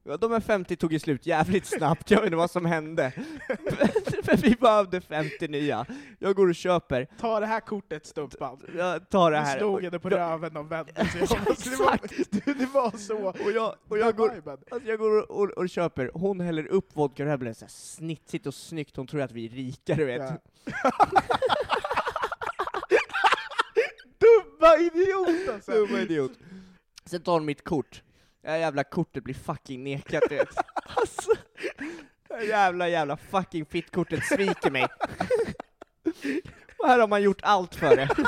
[0.04, 3.12] ja, de här 50 tog ju slut jävligt snabbt, jag vet inte vad som hände.
[4.42, 5.86] Vi behövde 50 nya.
[6.18, 8.60] Jag går och köper, Ta det här kortet Stumpan.
[8.76, 9.58] jag tar det här.
[9.58, 11.36] slog henne på röven och vände sig om.
[11.46, 13.28] Alltså, det, var, det var så.
[13.44, 14.42] Och jag, och jag går.
[14.70, 17.70] Alltså jag går och, och, och köper, hon häller upp vodka Red Bull, så här
[17.70, 20.22] snitsigt och snyggt, hon tror att vi är rika du vet.
[20.22, 20.38] Ja.
[24.18, 25.72] Dumma idiot alltså!
[25.72, 26.32] Dumma idiot.
[27.04, 28.02] Sen tar hon mitt kort.
[28.42, 30.48] Det här jävla kortet blir fucking nekat du vet.
[30.74, 31.30] Alltså,
[31.76, 31.90] det här
[32.42, 34.86] jävla jävla fucking fittkortet sviker mig.
[36.78, 38.08] Och här har man gjort allt för det.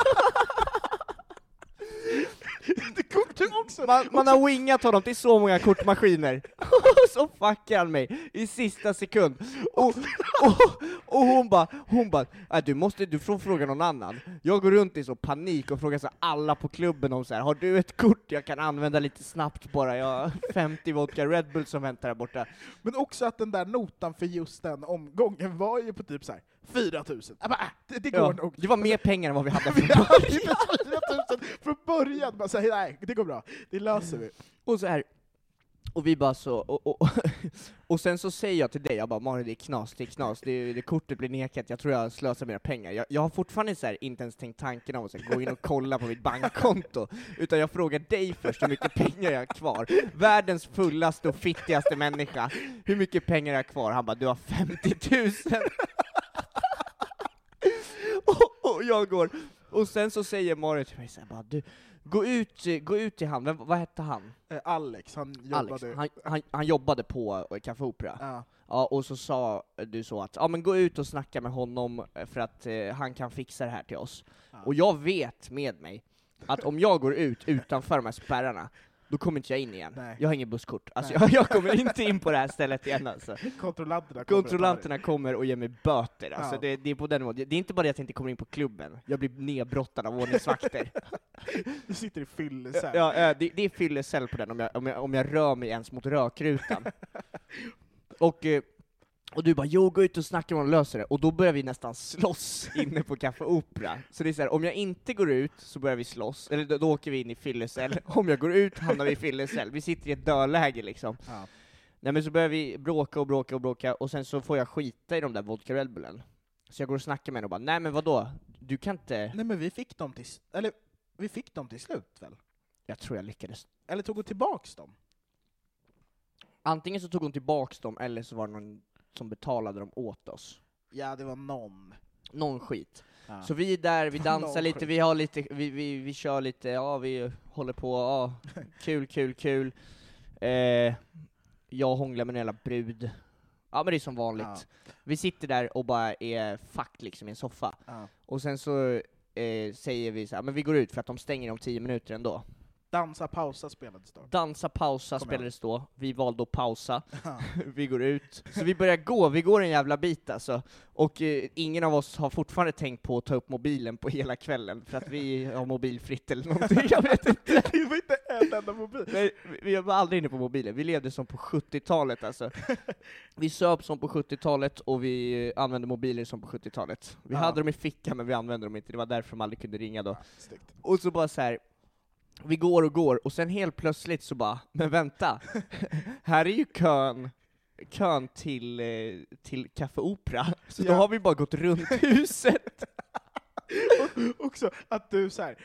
[3.37, 3.85] Det kortet också!
[3.87, 6.41] Man, man har wingat honom till så många kortmaskiner.
[7.13, 9.35] så fuckar han mig i sista sekund.
[9.73, 9.87] Och,
[10.43, 14.19] och, och hon bara, hon bara, äh, du måste, du får fråga någon annan.
[14.41, 17.41] Jag går runt i så panik och frågar så alla på klubben om så här,
[17.41, 19.97] har du ett kort jag kan använda lite snabbt bara?
[19.97, 22.45] Jag har 50 vodka Red Bull som väntar där borta.
[22.81, 26.31] Men också att den där notan för just den omgången var ju på typ så
[26.31, 26.41] här
[26.73, 27.35] 4000.
[27.41, 28.53] Jag bara, äh, det, det går Ja, nog.
[28.57, 30.31] det var mer pengar än vad vi hade Vi från början.
[30.31, 34.29] inte 4000 från början, bara säga nej, det går bra, det löser vi.
[34.65, 35.03] Och så här,
[35.97, 37.09] och vi bara så, och, och,
[37.87, 40.05] och sen så säger jag till dig, jag bara Mario det är knas, det är
[40.05, 42.91] knas, det, det kortet blir nekat, jag tror jag slösar mina pengar.
[42.91, 45.47] Jag, jag har fortfarande så här, inte ens tänkt tanken om att här, gå in
[45.47, 49.45] och kolla på mitt bankkonto, utan jag frågar dig först hur mycket pengar jag har
[49.45, 49.87] kvar.
[50.13, 52.51] Världens fullaste och fittigaste människa,
[52.85, 53.91] hur mycket pengar jag har kvar?
[53.91, 55.31] Han bara, du har 50 000!
[58.25, 59.29] och, och jag går,
[59.69, 61.61] och sen så säger Mario till mig så här, bara, du,
[62.03, 64.33] gå ut, gå ut till han, Vem, vad hette han?
[64.49, 65.95] Eh, Alex, han Alex, jobbade...
[65.95, 68.17] han, han, han jobbade på eh, Café Opera.
[68.19, 68.43] Ja.
[68.69, 72.05] Ja, och så sa du så att, ja men gå ut och snacka med honom
[72.13, 74.23] eh, för att eh, han kan fixa det här till oss.
[74.51, 74.57] Ja.
[74.65, 76.03] Och jag vet med mig
[76.45, 78.69] att om jag går ut utanför de här spärrarna,
[79.09, 79.93] då kommer inte jag in igen.
[79.95, 80.15] Nej.
[80.19, 80.89] Jag har inget busskort.
[80.95, 83.35] Alltså jag, jag kommer inte in på det här stället igen alltså.
[83.59, 86.59] Kontrollanterna kommer Kontrollanterna kommer och ger mig böter, alltså Ja.
[86.61, 87.35] det, det är på den nivån.
[87.35, 90.05] Det är inte bara det att jag inte kommer in på klubben, jag blir nedbrottad
[90.05, 90.91] av ordningsvakter.
[91.87, 92.91] Du sitter i fyllecell.
[92.95, 95.55] ja, ja, det, det är fyllecell på den om jag, om, jag, om jag rör
[95.55, 96.85] mig ens mot rökrutan.
[98.19, 98.61] och, eh,
[99.35, 101.53] och du bara 'Jo, gå ut och snacka med honom, löser det' och då börjar
[101.53, 103.97] vi nästan slåss inne på Café Opera.
[104.11, 106.65] Så det är så här, om jag inte går ut så börjar vi slåss, eller
[106.65, 109.71] då, då åker vi in i fyllecell, om jag går ut hamnar vi i fyllecell,
[109.71, 111.17] vi sitter i ett dödläge liksom.
[111.27, 111.47] Ja.
[111.99, 114.67] Nej men så börjar vi bråka och bråka och bråka, och sen så får jag
[114.67, 116.21] skita i de där vodka Red Bullen.
[116.69, 118.31] Så jag går och snackar med henne och bara 'Nej men vadå?
[118.59, 120.71] Du kan inte...' Nej men vi fick dem till, eller
[121.17, 122.35] vi fick dem till slut väl?
[122.85, 123.67] Jag tror jag lyckades.
[123.87, 124.95] Eller tog hon tillbaks dem?
[126.63, 128.81] Antingen så tog hon tillbaks dem, eller så var det någon
[129.17, 130.61] som betalade dem åt oss.
[130.89, 131.93] Ja, det var någon.
[132.31, 133.03] Någon skit.
[133.27, 133.41] Ja.
[133.41, 136.69] Så vi är där, vi dansar lite, vi har lite, vi, vi, vi kör lite,
[136.69, 138.33] ja vi håller på, ja,
[138.81, 139.71] kul, kul, kul.
[140.41, 140.93] Eh,
[141.69, 143.09] jag hånglar med en jävla brud.
[143.71, 144.47] Ja men det är som vanligt.
[144.47, 144.91] Ja.
[145.03, 147.75] Vi sitter där och bara är fucked liksom i en soffa.
[147.85, 148.07] Ja.
[148.25, 149.01] Och sen så
[149.35, 151.79] eh, säger vi så här, men vi går ut för att de stänger om tio
[151.79, 152.43] minuter ändå.
[152.89, 154.21] Dansa, pausa spelades då.
[154.29, 157.01] Dansa, pausa jag spelades då, vi valde att pausa,
[157.75, 160.61] vi går ut, så vi börjar gå, vi går en jävla bit alltså,
[160.93, 164.35] och eh, ingen av oss har fortfarande tänkt på att ta upp mobilen på hela
[164.35, 167.61] kvällen, för att vi har mobilfritt eller någonting, jag vet inte.
[167.71, 169.03] Det var inte en enda mobil.
[169.13, 172.51] Nej, vi- var aldrig inne på mobilen, vi levde som på 70-talet alltså.
[173.35, 177.17] Vi söp som på 70-talet, och vi eh, använde mobiler som på 70-talet.
[177.23, 177.39] Vi Ja.
[177.39, 179.77] hade dem i fickan, men vi använde dem inte, det var därför de aldrig kunde
[179.77, 180.17] ringa då.
[180.49, 180.57] Ja.
[180.81, 181.59] Och så bara så här.
[182.45, 185.41] Vi går och går, och sen helt plötsligt så bara, men vänta,
[186.23, 187.29] här är ju kön,
[187.89, 188.85] kön till, eh,
[189.43, 190.95] till Café Opera, så då Ja.
[190.95, 192.83] har vi bara gått runt huset.
[194.01, 195.57] Och också att du så här,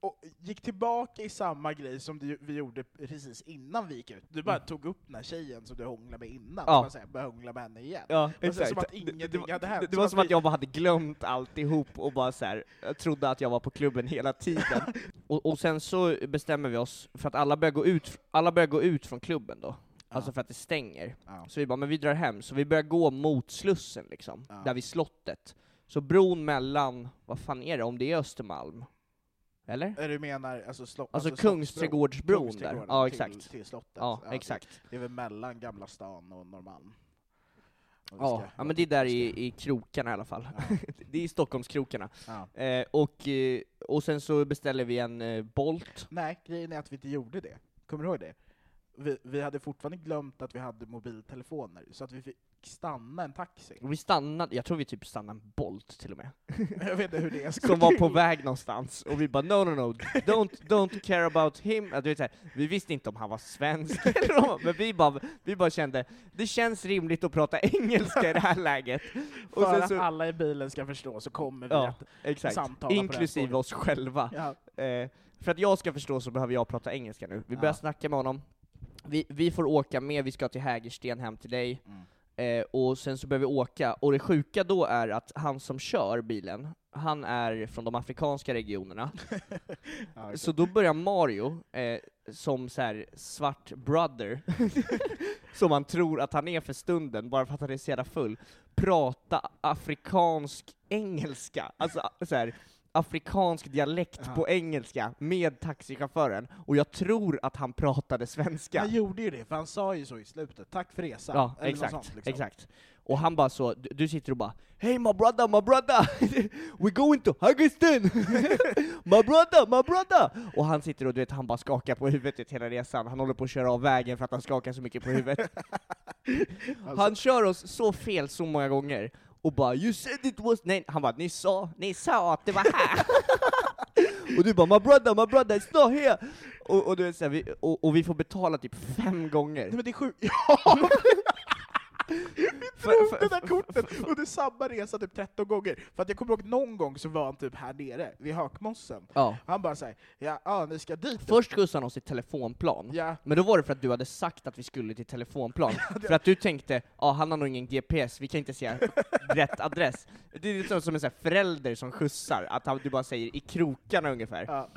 [0.00, 4.24] och gick tillbaka i samma grej som du, vi gjorde precis innan vi gick ut.
[4.28, 6.86] Du bara tog upp den här tjejen som du hånglade med innan, Ja.
[6.86, 8.02] och bara började hångla med henne igen.
[8.08, 8.68] Ja, Och exakt.
[8.68, 9.80] som att Det- ingenting det, hade hänt.
[9.80, 12.32] Det, det Som var att som att vi- jag bara hade glömt alltihop och bara
[12.32, 12.64] så här,
[13.00, 14.82] trodde att jag var på klubben hela tiden.
[15.26, 18.66] och, och sen så bestämmer vi oss för att alla börjar gå ut, alla börjar
[18.66, 19.74] gå ut från klubben då.
[20.10, 21.16] Alltså för att det stänger.
[21.26, 21.44] Ja.
[21.48, 24.74] Så vi bara, men vi drar hem, så vi börjar gå mot Slussen liksom, där
[24.74, 25.56] vid slottet.
[25.86, 28.84] Så bron mellan, vad fan är det, om det är Östermalm?
[29.68, 30.08] Eller?
[30.08, 31.52] Du menar alltså, slott, Alltså Slottsbron?
[31.52, 32.50] Kungsträdgårdsbron där.
[32.50, 33.50] Kungsträdgården Ja, till, exakt.
[33.50, 33.92] Till slottet.
[33.94, 34.80] Ja, det- exakt.
[34.90, 36.94] Det är väl mellan Gamla stan och Norrmalm.
[38.10, 40.48] Ja, ska ja men det är där i, i krokarna i alla fall.
[40.68, 40.76] Ja.
[41.10, 42.08] det är i Stockholmskrokarna.
[42.26, 42.62] Ja.
[42.62, 46.06] Eh, och, eh, och sen så beställer vi en eh, Bolt.
[46.10, 47.58] Nej, grejen är att vi inte gjorde det.
[47.86, 48.34] Kommer du ihåg det?
[49.00, 53.32] Vi, vi hade fortfarande glömt att vi hade mobiltelefoner, så att vi fick stanna en
[53.32, 53.78] taxi.
[53.80, 56.30] Vi stannade, jag tror vi typ stannade en Bolt till och med.
[56.88, 59.64] Jag vet inte hur det ska Som var på väg någonstans, och vi bara no
[59.64, 61.90] no no, don't, don't care about him.
[61.90, 64.00] Du vet, så här, vi visste inte om han var svensk
[64.64, 68.56] men vi bara, vi bara kände, det känns rimligt att prata engelska i det här
[68.56, 69.02] läget.
[69.50, 72.02] Och För att så, alla i bilen ska förstå så kommer vi ja, att...
[72.22, 72.54] exakt.
[72.54, 74.30] samtala Inklusive oss själva.
[74.34, 74.82] Ja.
[74.84, 77.42] Eh, för att jag ska förstå så behöver jag prata engelska nu.
[77.46, 77.74] Vi börjar Ja.
[77.74, 78.42] snacka med honom,
[79.08, 82.60] vi, vi får åka med, vi ska till Hägersten hem till dig, Mm.
[82.60, 85.78] eh, och sen så behöver vi åka, och det sjuka då är att han som
[85.78, 89.10] kör bilen, han är från de afrikanska regionerna,
[90.14, 91.98] Ja, så då börjar Mario, eh,
[92.32, 94.40] som så här svart brother,
[95.54, 98.04] som han tror att han är för stunden, bara för att han är så jävla
[98.04, 98.38] full,
[98.74, 102.54] prata afrikansk engelska, alltså så här,
[102.92, 104.32] afrikansk dialekt Ja.
[104.34, 108.80] på engelska med taxichauffören, och jag tror att han pratade svenska.
[108.80, 111.36] Han gjorde ju det, för han sa ju så i slutet, tack för resan.
[111.36, 112.30] Ja, Eller exakt, sånt, liksom.
[112.32, 112.68] exakt.
[113.04, 116.08] Och han bara så, du, du sitter och bara Hey my brother, my brother!
[116.84, 118.02] We going to Hägersten!
[119.04, 120.30] my brother, my brother!
[120.56, 123.34] Och han sitter och du vet, han bara skakar på huvudet hela resan, han håller
[123.34, 125.50] på att köra av vägen för att han skakar så mycket på huvudet.
[126.86, 129.10] Alltså- Han kör oss så fel så många gånger,
[129.42, 132.52] och bara 'You said it was' Nej, han bara 'Ni sa, ni sa att det
[132.52, 133.04] var här'
[134.38, 136.18] Och du bara 'My brother, my brother, it's not here'
[136.64, 139.62] Och, och, du vet, så här, vi, och, och vi får betala typ fem gånger.
[139.62, 140.24] Nej men det är sjukt,
[142.76, 145.78] För- drog för- det där kortet under samma resa typ 13 gånger.
[145.94, 149.06] För att jag kommer ihåg någon gång så var han typ här nere, vid Hökmossen.
[149.14, 149.36] Ja.
[149.46, 151.20] Han bara såhär, ja, ja ni ska dit.
[151.26, 153.16] Först skjutsade han oss till telefonplan, Ja.
[153.22, 155.72] men då var det för att du hade sagt att vi skulle till telefonplan,
[156.06, 158.78] för att du tänkte ja han har nog ingen GPS, vi kan inte säga
[159.34, 160.06] rätt adress.
[160.40, 164.10] Det är lite som en sån förälder som skjutsar, att du bara säger i krokarna
[164.10, 164.44] ungefär.
[164.48, 164.68] Ja.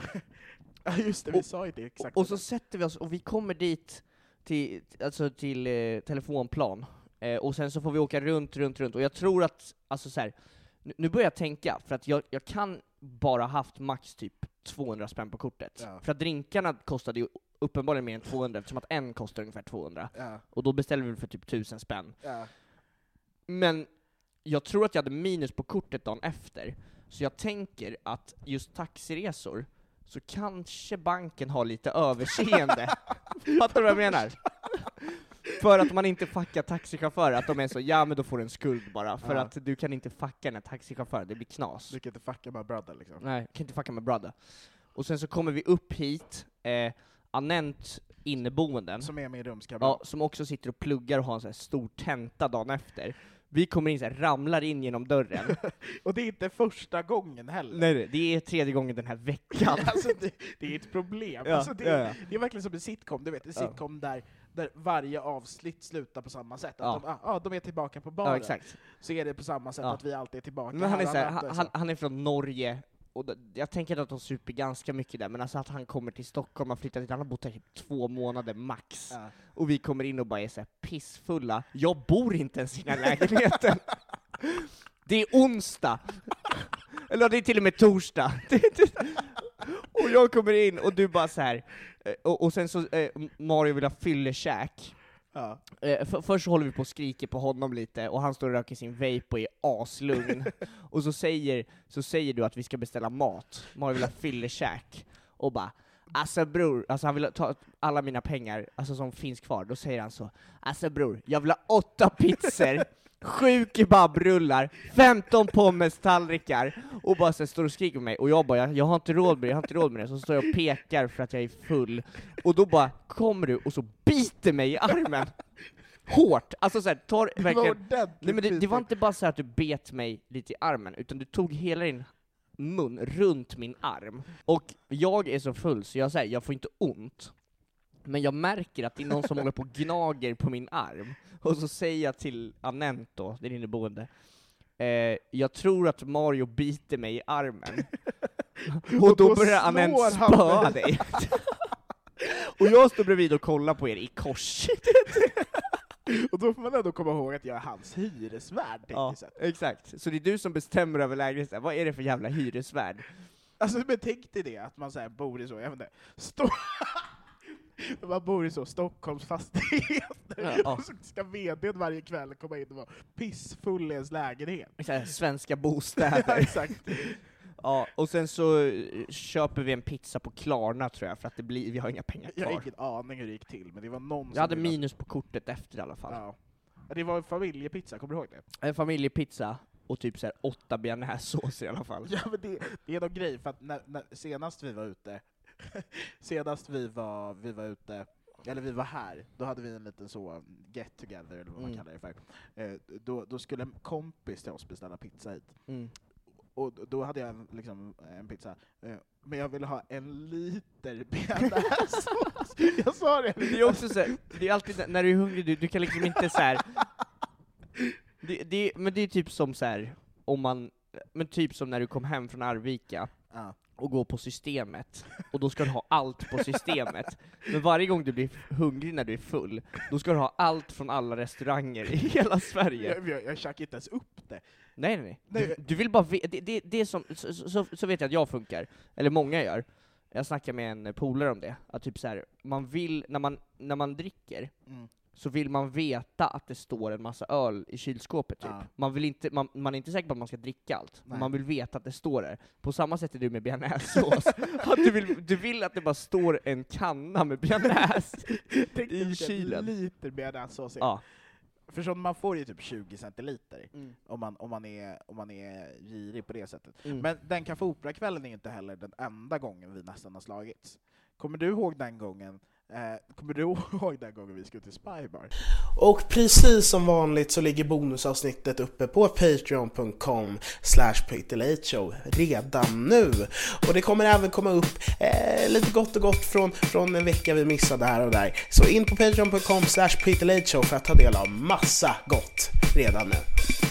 [0.97, 2.17] just det, vi Och- sa ju det exakt.
[2.17, 4.03] Och så sätter vi oss, och vi kommer dit,
[4.43, 6.85] till, alltså till eh, telefonplan,
[7.21, 10.09] eh, och sen så får vi åka runt, runt, runt, och jag tror att, alltså
[10.09, 10.33] så här,
[10.83, 15.31] nu, börjar jag tänka, för att jag, jag kan bara haft max typ 200 spänn
[15.31, 15.81] på kortet.
[15.85, 15.99] Ja.
[15.99, 17.27] För att drinkarna kostade ju
[17.59, 20.09] uppenbarligen mer än 200 eftersom att en kostar ungefär 200.
[20.17, 22.13] Ja, Och då beställde vi för typ 1000 spänn.
[22.21, 22.47] ja.
[23.47, 23.87] Men
[24.43, 26.75] jag tror att jag hade minus på kortet dagen efter,
[27.09, 29.65] så jag tänker att just taxiresor,
[30.05, 32.87] så kanske banken har lite överseende.
[33.59, 34.31] Fattar du vad jag menar?
[35.61, 38.43] För att man inte fuckar taxichaufförer, att de är så ja men då får du
[38.43, 39.41] en skuld bara, för Ja.
[39.41, 41.89] att du kan inte fucka den här taxichauffören, det blir knas.
[41.89, 43.17] Du kan inte fucka med brother liksom.
[43.21, 44.31] Nej, kan inte fucka med brother.
[44.93, 46.93] Och sen så kommer vi upp hit, eh,
[47.31, 49.97] Anent inneboenden, Som är min rumskamrat.
[49.99, 53.15] ja, som också sitter och pluggar och har en sån här stor tenta dagen efter.
[53.53, 55.55] Vi kommer in så här, ramlar in genom dörren.
[56.03, 57.77] Och det är inte första gången heller.
[57.79, 59.77] nej, det är tredje gången den här veckan.
[59.85, 61.43] alltså det, det är ett problem.
[61.47, 62.13] Ja, alltså det, ja, ja.
[62.29, 66.21] det är verkligen som en sitcom, du vet, en sitcom där, där varje avsnitt slutar
[66.21, 66.81] på samma sätt.
[66.81, 66.99] Att Ja.
[67.03, 68.31] de, ah, ah, de är tillbaka på baren.
[68.31, 68.77] ja, exakt.
[69.01, 69.93] Så är det på samma sätt Ja.
[69.93, 70.77] att vi alltid är tillbaka.
[70.77, 72.83] Men han är, Här så här, har han, han, är från Norge,
[73.13, 76.25] och jag tänker att de super ganska mycket där, men alltså att han kommer till
[76.25, 79.11] Stockholm, har flyttat hit, han har bott här typ två månader max.
[79.11, 79.29] Ja.
[79.53, 81.63] Och vi kommer in och bara är så pissfulla.
[81.73, 83.79] Jag bor inte ens i den här lägenheten.
[85.05, 85.99] Det är onsdag!
[87.09, 88.31] Eller det är till och med torsdag.
[89.91, 91.65] Och jag kommer in och du bara så här.
[92.05, 94.95] Eh, och, och sen så, eh, Mario vill ha fyllekäk.
[95.33, 95.59] Ja.
[95.81, 98.47] Eh, för, först så håller vi på och skriker på honom lite, och han står
[98.47, 100.45] och röker sin vape och är aslugn.
[100.91, 105.05] och så säger, så säger du att vi ska beställa mat, Mario vill ha fyllekäk,
[105.37, 105.71] och bara
[106.13, 110.01] Alltså bror, alltså han vill ta alla mina pengar, alltså som finns kvar, då säger
[110.01, 112.83] han så Alltså bror, jag vill ha åtta pizzor,
[113.21, 118.57] sju kebabrullar, 15 pommes-tallrikar, och bara så står och skriker på mig, och jag bara
[118.57, 120.35] jag, jag har inte råd med det, jag har inte råd med det, så står
[120.35, 122.03] jag och pekar för att jag är full,
[122.43, 125.27] och då bara kommer du och så biter mig i armen!
[126.07, 126.53] Hårt!
[126.59, 127.85] Alltså såhär, tar verkligen
[128.19, 130.95] Nej men det, det var inte bara så att du bet mig lite i armen,
[130.95, 132.03] utan du tog hela din
[132.57, 134.23] mun runt min arm.
[134.45, 137.33] Och jag är så full så jag säger, jag får inte ont.
[138.03, 141.13] Men jag märker att det är någon som håller på och gnager på min arm.
[141.41, 144.07] Och så säger jag till Anent då, det är inneboende,
[144.77, 147.63] eh, jag tror att Mario biter mig i armen.
[149.01, 150.99] och, Och då börjar Anent spöa dig.
[152.59, 154.67] och jag står bredvid och kollar på er i kors.
[156.31, 160.01] Och då får man ändå komma ihåg att jag är hans hyresvärd, Ja, exakt.
[160.01, 161.61] Så det är du som bestämmer över lägenheten.
[161.63, 163.03] Vad är det för jävla hyresvärd?
[163.57, 165.89] Alltså men tänk dig det, att man så här bor i så, jag vet inte,
[166.15, 166.49] Sto-
[168.01, 170.73] man bor i så Stockholmsfastigheter, Ja.
[170.77, 174.69] och så ska vdn varje kväll komma in och vara pissfull i ens lägenhet.
[175.07, 176.37] Svenska Ja, bostäder.
[176.37, 176.81] exakt.
[177.63, 181.35] ja, och sen så eh, köper vi en pizza på Klarna tror jag, för att
[181.35, 182.61] det blir, vi har inga pengar Jag har kvar.
[182.61, 184.93] ingen aning hur det gick till, men det var någon Jag som hade ville- minus
[184.93, 186.13] på kortet efter i alla fall.
[186.13, 186.35] Ja.
[186.89, 188.27] Ja, Det var en familjepizza, kommer du ihåg
[188.59, 188.67] det?
[188.67, 192.07] En familjepizza och typ så här åtta bearnaisesås i alla fall.
[192.09, 195.21] Ja men det, det är någon grej, för att när, när, senast vi var ute,
[196.19, 198.05] senast vi var, vi var ute,
[198.45, 200.43] eller vi var här, då hade vi en liten så
[200.73, 201.77] get together eller vad man Mm.
[201.77, 202.15] kallar det för.
[202.55, 205.53] Eh, då, då skulle en kompis till oss beställa pizza hit.
[205.67, 205.89] Mm.
[206.53, 211.03] Och då hade jag en, liksom, en pizza, eh, men jag ville ha en liter
[211.09, 212.55] bearnaisesås.
[212.85, 213.33] jag sa det!
[213.37, 215.81] Det är också så här, det är alltid när du är hungrig, du, du kan
[215.81, 216.57] liksom inte så här.
[218.21, 219.95] Det, det, men det är typ som så här,
[220.25, 220.71] om man,
[221.13, 223.53] men typ som när du kom hem från Arvika, Ja.
[223.81, 227.17] Och går på systemet, och då ska du ha allt på systemet.
[227.51, 230.71] Men varje gång du blir hungrig när du är full, då ska du ha allt
[230.71, 232.95] från alla restauranger i hela Sverige.
[232.95, 234.39] Jag, jag, jag käkade inte ens upp det.
[234.75, 235.47] Nej nej, nej.
[235.47, 238.07] Du, du vill bara ve- det, det, det är som, så, så, så vet jag
[238.07, 238.65] att jag funkar,
[238.95, 239.63] eller många gör.
[240.13, 243.37] Jag snackade med en polare om det, att typ så här, man vill, när man,
[243.57, 244.87] när man dricker, Mm.
[245.21, 248.51] Så vill man veta att det står en massa öl i kylskåpet typ.
[248.51, 248.63] Ja.
[248.75, 251.19] Man, vill inte, man, man är inte säker på att man ska dricka allt, Nej.
[251.19, 252.37] man vill veta att det står där.
[252.61, 254.23] På samma sätt är du med bearnaisesås.
[254.75, 258.17] du, vill, du vill att det bara står en kanna med bearnaise
[258.49, 259.65] i vilken kylen.
[259.65, 260.77] liter bearnaisesås.
[260.79, 261.01] Ja.
[261.67, 263.95] För så, man får ju typ 20 centiliter Mm.
[264.07, 266.85] om, man, om, man är, om man är girig på det sättet.
[266.85, 266.97] Mm.
[266.99, 270.79] Men den Café Opera-kvällen är inte heller den enda gången vi nästan har slagits.
[271.17, 272.39] Kommer du ihåg den gången
[272.73, 273.41] Eh, kommer du
[273.73, 275.27] ihåg den gången vi skulle till Spybar?
[275.77, 280.93] Och precis som vanligt så ligger bonusavsnittet uppe på patreon.com slash
[281.63, 283.11] show redan nu.
[283.67, 287.33] Och det kommer även komma upp eh, lite gott och gott från, från en vecka
[287.33, 288.37] vi missade här och där.
[288.49, 289.89] Så in på patreon.com slash
[290.45, 293.70] show för att ta del av massa gott redan nu.